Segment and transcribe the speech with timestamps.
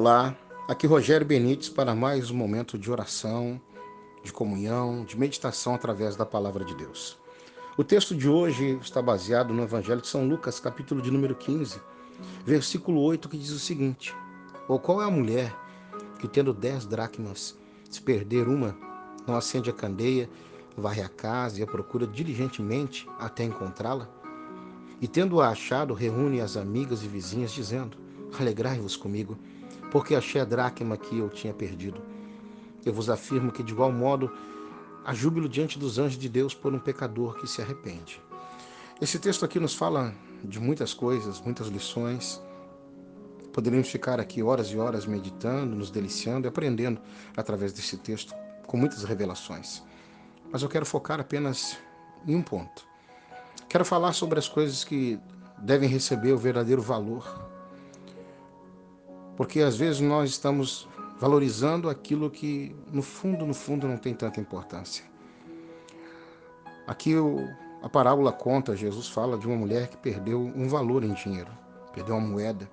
[0.00, 0.38] Olá,
[0.68, 3.60] aqui Rogério Benites para mais um momento de oração,
[4.22, 7.18] de comunhão, de meditação através da palavra de Deus.
[7.76, 11.80] O texto de hoje está baseado no Evangelho de São Lucas, capítulo de número 15,
[12.44, 14.14] versículo 8, que diz o seguinte:
[14.68, 15.52] Ou qual é a mulher
[16.20, 17.58] que, tendo dez dracmas,
[17.90, 18.78] se perder uma,
[19.26, 20.30] não acende a candeia,
[20.76, 24.08] varre a casa e a procura diligentemente até encontrá-la?
[25.00, 27.98] E tendo-a achado, reúne as amigas e vizinhas, dizendo:
[28.38, 29.36] Alegrai-vos comigo
[29.90, 32.00] porque achei a dracma que eu tinha perdido.
[32.84, 34.30] Eu vos afirmo que, de igual modo,
[35.04, 38.20] há júbilo diante dos anjos de Deus por um pecador que se arrepende.
[39.00, 40.14] Esse texto aqui nos fala
[40.44, 42.40] de muitas coisas, muitas lições.
[43.52, 47.00] Poderíamos ficar aqui horas e horas meditando, nos deliciando e aprendendo
[47.36, 48.34] através desse texto,
[48.66, 49.82] com muitas revelações.
[50.50, 51.76] Mas eu quero focar apenas
[52.26, 52.86] em um ponto.
[53.68, 55.18] Quero falar sobre as coisas que
[55.58, 57.48] devem receber o verdadeiro valor
[59.38, 60.88] porque às vezes nós estamos
[61.20, 65.04] valorizando aquilo que no fundo, no fundo não tem tanta importância.
[66.88, 67.14] Aqui
[67.80, 71.52] a parábola conta, Jesus fala de uma mulher que perdeu um valor em dinheiro,
[71.94, 72.68] perdeu uma moeda,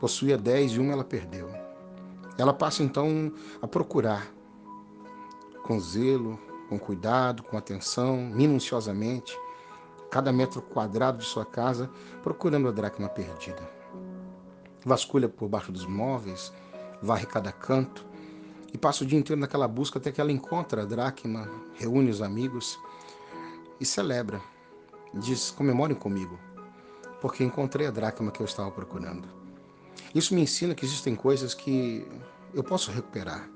[0.00, 1.50] possuía dez e uma ela perdeu.
[2.38, 4.32] Ela passa então a procurar
[5.62, 9.38] com zelo, com cuidado, com atenção, minuciosamente,
[10.10, 11.90] cada metro quadrado de sua casa,
[12.22, 13.76] procurando a dracma perdida
[14.88, 16.52] vasculha por baixo dos móveis,
[17.00, 18.04] varre cada canto
[18.72, 22.20] e passa o dia inteiro naquela busca até que ela encontra a dracma, reúne os
[22.20, 22.78] amigos
[23.80, 24.40] e celebra.
[25.14, 26.38] Diz: comemorem comigo,
[27.20, 29.28] porque encontrei a dracma que eu estava procurando.
[30.14, 32.06] Isso me ensina que existem coisas que
[32.54, 33.48] eu posso recuperar.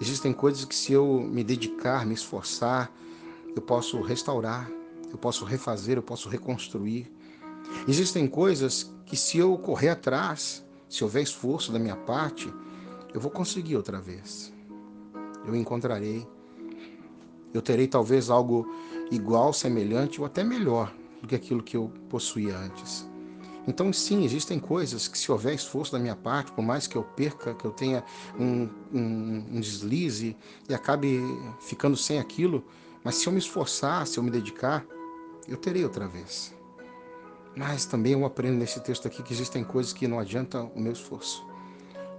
[0.00, 2.90] Existem coisas que, se eu me dedicar, me esforçar,
[3.54, 4.68] eu posso restaurar,
[5.10, 7.12] eu posso refazer, eu posso reconstruir.
[7.86, 12.52] Existem coisas que se eu correr atrás, se houver esforço da minha parte,
[13.12, 14.52] eu vou conseguir outra vez.
[15.46, 16.26] Eu encontrarei.
[17.52, 18.66] Eu terei talvez algo
[19.10, 23.08] igual, semelhante ou até melhor do que aquilo que eu possuía antes.
[23.66, 27.02] Então, sim, existem coisas que, se houver esforço da minha parte, por mais que eu
[27.02, 28.04] perca, que eu tenha
[28.38, 30.36] um, um, um deslize
[30.68, 31.20] e acabe
[31.60, 32.62] ficando sem aquilo,
[33.02, 34.84] mas se eu me esforçar, se eu me dedicar,
[35.48, 36.54] eu terei outra vez.
[37.56, 40.92] Mas também eu aprendo nesse texto aqui que existem coisas que não adianta o meu
[40.92, 41.46] esforço.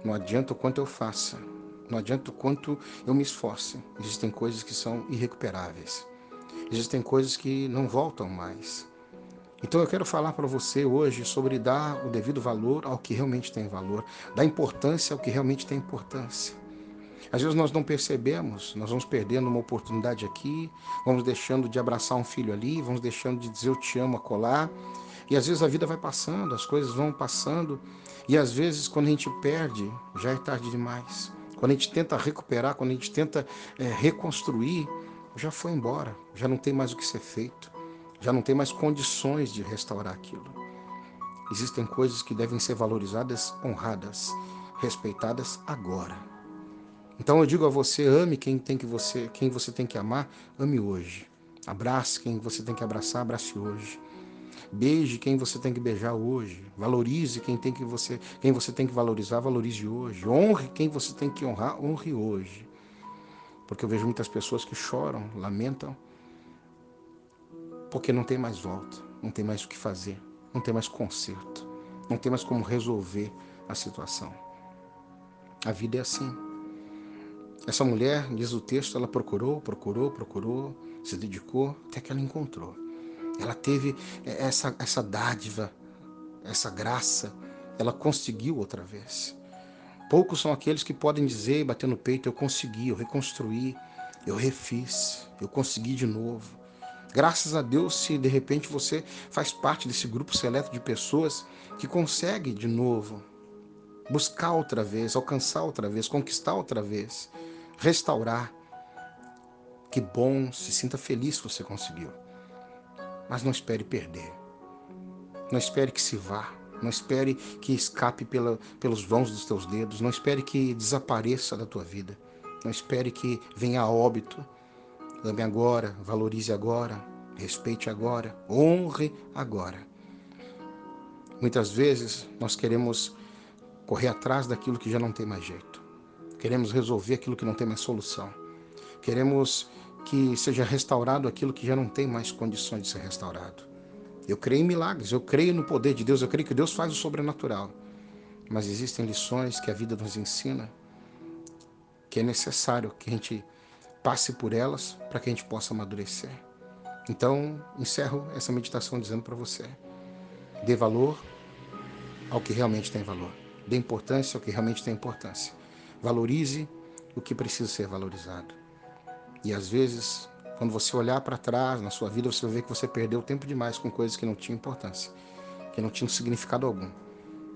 [0.04, 1.38] Não adianta o quanto eu faça.
[1.90, 3.78] Não adianta o quanto eu me esforce.
[4.00, 6.06] Existem coisas que são irrecuperáveis.
[6.70, 8.88] Existem coisas que não voltam mais.
[9.62, 13.52] Então eu quero falar para você hoje sobre dar o devido valor ao que realmente
[13.52, 14.04] tem valor,
[14.34, 16.54] dar importância ao que realmente tem importância.
[17.32, 20.70] Às vezes nós não percebemos, nós vamos perdendo uma oportunidade aqui,
[21.04, 24.20] vamos deixando de abraçar um filho ali, vamos deixando de dizer eu te amo a
[24.20, 24.70] colar,
[25.28, 27.80] e às vezes a vida vai passando, as coisas vão passando,
[28.28, 31.32] e às vezes quando a gente perde, já é tarde demais.
[31.56, 33.46] Quando a gente tenta recuperar, quando a gente tenta
[33.78, 34.86] é, reconstruir,
[35.34, 37.70] já foi embora, já não tem mais o que ser feito,
[38.20, 40.44] já não tem mais condições de restaurar aquilo.
[41.50, 44.30] Existem coisas que devem ser valorizadas, honradas,
[44.78, 46.16] respeitadas agora.
[47.18, 50.28] Então eu digo a você, ame quem tem que você, quem você tem que amar,
[50.58, 51.26] ame hoje.
[51.66, 53.98] Abrace quem você tem que abraçar, abrace hoje.
[54.72, 56.64] Beije quem você tem que beijar hoje.
[56.76, 60.28] Valorize quem tem que você, quem você tem que valorizar, valorize hoje.
[60.28, 62.68] Honre quem você tem que honrar, honre hoje.
[63.66, 65.96] Porque eu vejo muitas pessoas que choram, lamentam,
[67.90, 70.20] porque não tem mais volta, não tem mais o que fazer,
[70.52, 71.66] não tem mais conserto,
[72.08, 73.32] não tem mais como resolver
[73.68, 74.32] a situação.
[75.64, 76.30] A vida é assim.
[77.66, 82.85] Essa mulher, diz o texto, ela procurou, procurou, procurou, se dedicou até que ela encontrou.
[83.38, 85.72] Ela teve essa, essa dádiva,
[86.44, 87.32] essa graça,
[87.78, 89.36] ela conseguiu outra vez.
[90.08, 93.76] Poucos são aqueles que podem dizer, bater no peito, eu consegui, eu reconstruí,
[94.26, 96.58] eu refiz, eu consegui de novo.
[97.12, 101.46] Graças a Deus, se de repente você faz parte desse grupo seleto de pessoas
[101.78, 103.22] que consegue de novo
[104.10, 107.30] buscar outra vez, alcançar outra vez, conquistar outra vez,
[107.78, 108.52] restaurar.
[109.90, 112.10] Que bom, se sinta feliz se você conseguiu.
[113.28, 114.32] Mas não espere perder.
[115.50, 116.52] Não espere que se vá.
[116.82, 120.00] Não espere que escape pela, pelos vãos dos teus dedos.
[120.00, 122.18] Não espere que desapareça da tua vida.
[122.64, 124.44] Não espere que venha a óbito.
[125.24, 127.04] Ame agora, valorize agora,
[127.36, 129.86] respeite agora, honre agora.
[131.40, 133.14] Muitas vezes nós queremos
[133.86, 135.82] correr atrás daquilo que já não tem mais jeito.
[136.38, 138.32] Queremos resolver aquilo que não tem mais solução.
[139.02, 139.70] Queremos
[140.06, 143.64] que seja restaurado aquilo que já não tem mais condições de ser restaurado.
[144.28, 146.92] Eu creio em milagres, eu creio no poder de Deus, eu creio que Deus faz
[146.92, 147.70] o sobrenatural.
[148.48, 150.70] mas existem lições que a vida nos ensina
[152.08, 153.44] que é necessário que a gente
[154.04, 156.30] passe por elas para que a gente possa amadurecer.
[157.10, 159.64] Então, encerro essa meditação dizendo para você:
[160.64, 161.18] dê valor
[162.30, 163.32] ao que realmente tem valor,
[163.66, 165.52] dê importância ao que realmente tem importância,
[166.00, 166.68] valorize
[167.16, 168.65] o que precisa ser valorizado.
[169.46, 170.28] E às vezes,
[170.58, 173.46] quando você olhar para trás na sua vida, você vai ver que você perdeu tempo
[173.46, 175.12] demais com coisas que não tinham importância,
[175.72, 176.90] que não tinham significado algum.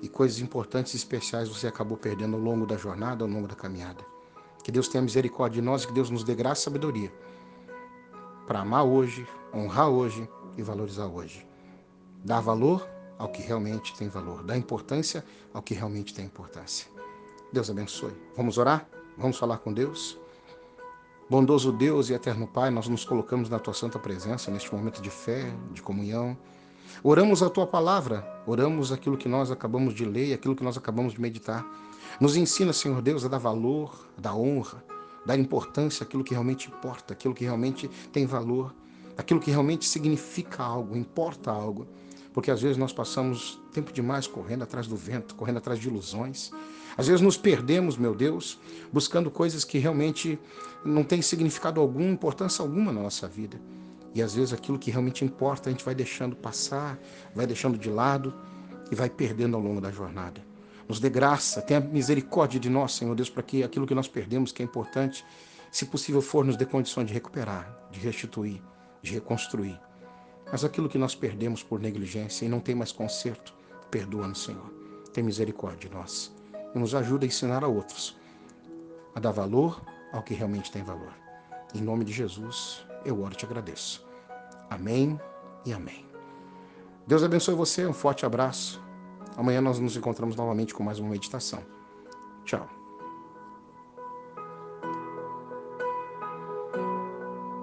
[0.01, 3.57] E coisas importantes e especiais você acabou perdendo ao longo da jornada, ao longo da
[3.57, 4.05] caminhada.
[4.63, 7.13] Que Deus tenha misericórdia de nós e que Deus nos dê graça e sabedoria
[8.47, 11.45] para amar hoje, honrar hoje e valorizar hoje.
[12.25, 12.89] Dar valor
[13.19, 16.87] ao que realmente tem valor, dar importância ao que realmente tem importância.
[17.53, 18.15] Deus abençoe.
[18.37, 18.89] Vamos orar?
[19.19, 20.21] Vamos falar com Deus?
[21.31, 25.11] Bondoso Deus e eterno Pai, nós nos colocamos na tua santa presença neste momento de
[25.11, 26.37] fé, de comunhão.
[27.05, 31.12] Oramos a tua palavra, oramos aquilo que nós acabamos de ler, aquilo que nós acabamos
[31.12, 31.65] de meditar.
[32.21, 34.82] Nos ensina, Senhor Deus, a dar valor, a dar honra,
[35.25, 38.75] dar importância àquilo que realmente importa, aquilo que realmente tem valor,
[39.17, 41.87] aquilo que realmente significa algo, importa algo.
[42.41, 46.51] Porque às vezes nós passamos tempo demais correndo atrás do vento, correndo atrás de ilusões.
[46.97, 48.59] Às vezes nos perdemos, meu Deus,
[48.91, 50.39] buscando coisas que realmente
[50.83, 53.61] não têm significado algum, importância alguma na nossa vida.
[54.15, 56.99] E às vezes aquilo que realmente importa a gente vai deixando passar,
[57.35, 58.33] vai deixando de lado
[58.91, 60.43] e vai perdendo ao longo da jornada.
[60.89, 64.51] Nos dê graça, tenha misericórdia de nós, Senhor Deus, para que aquilo que nós perdemos,
[64.51, 65.27] que é importante,
[65.71, 68.63] se possível for, nos dê condições de recuperar, de restituir,
[69.03, 69.79] de reconstruir.
[70.51, 73.55] Mas aquilo que nós perdemos por negligência e não tem mais conserto,
[73.91, 74.71] perdoa-nos, Senhor.
[75.13, 76.33] Tem misericórdia de nós
[76.75, 78.17] e nos ajuda a ensinar a outros
[79.15, 79.81] a dar valor
[80.13, 81.13] ao que realmente tem valor.
[81.75, 84.07] Em nome de Jesus, eu oro e te agradeço.
[84.69, 85.21] Amém
[85.65, 86.07] e amém.
[87.07, 88.83] Deus abençoe você, um forte abraço.
[89.37, 91.63] Amanhã nós nos encontramos novamente com mais uma meditação.
[92.45, 92.80] Tchau.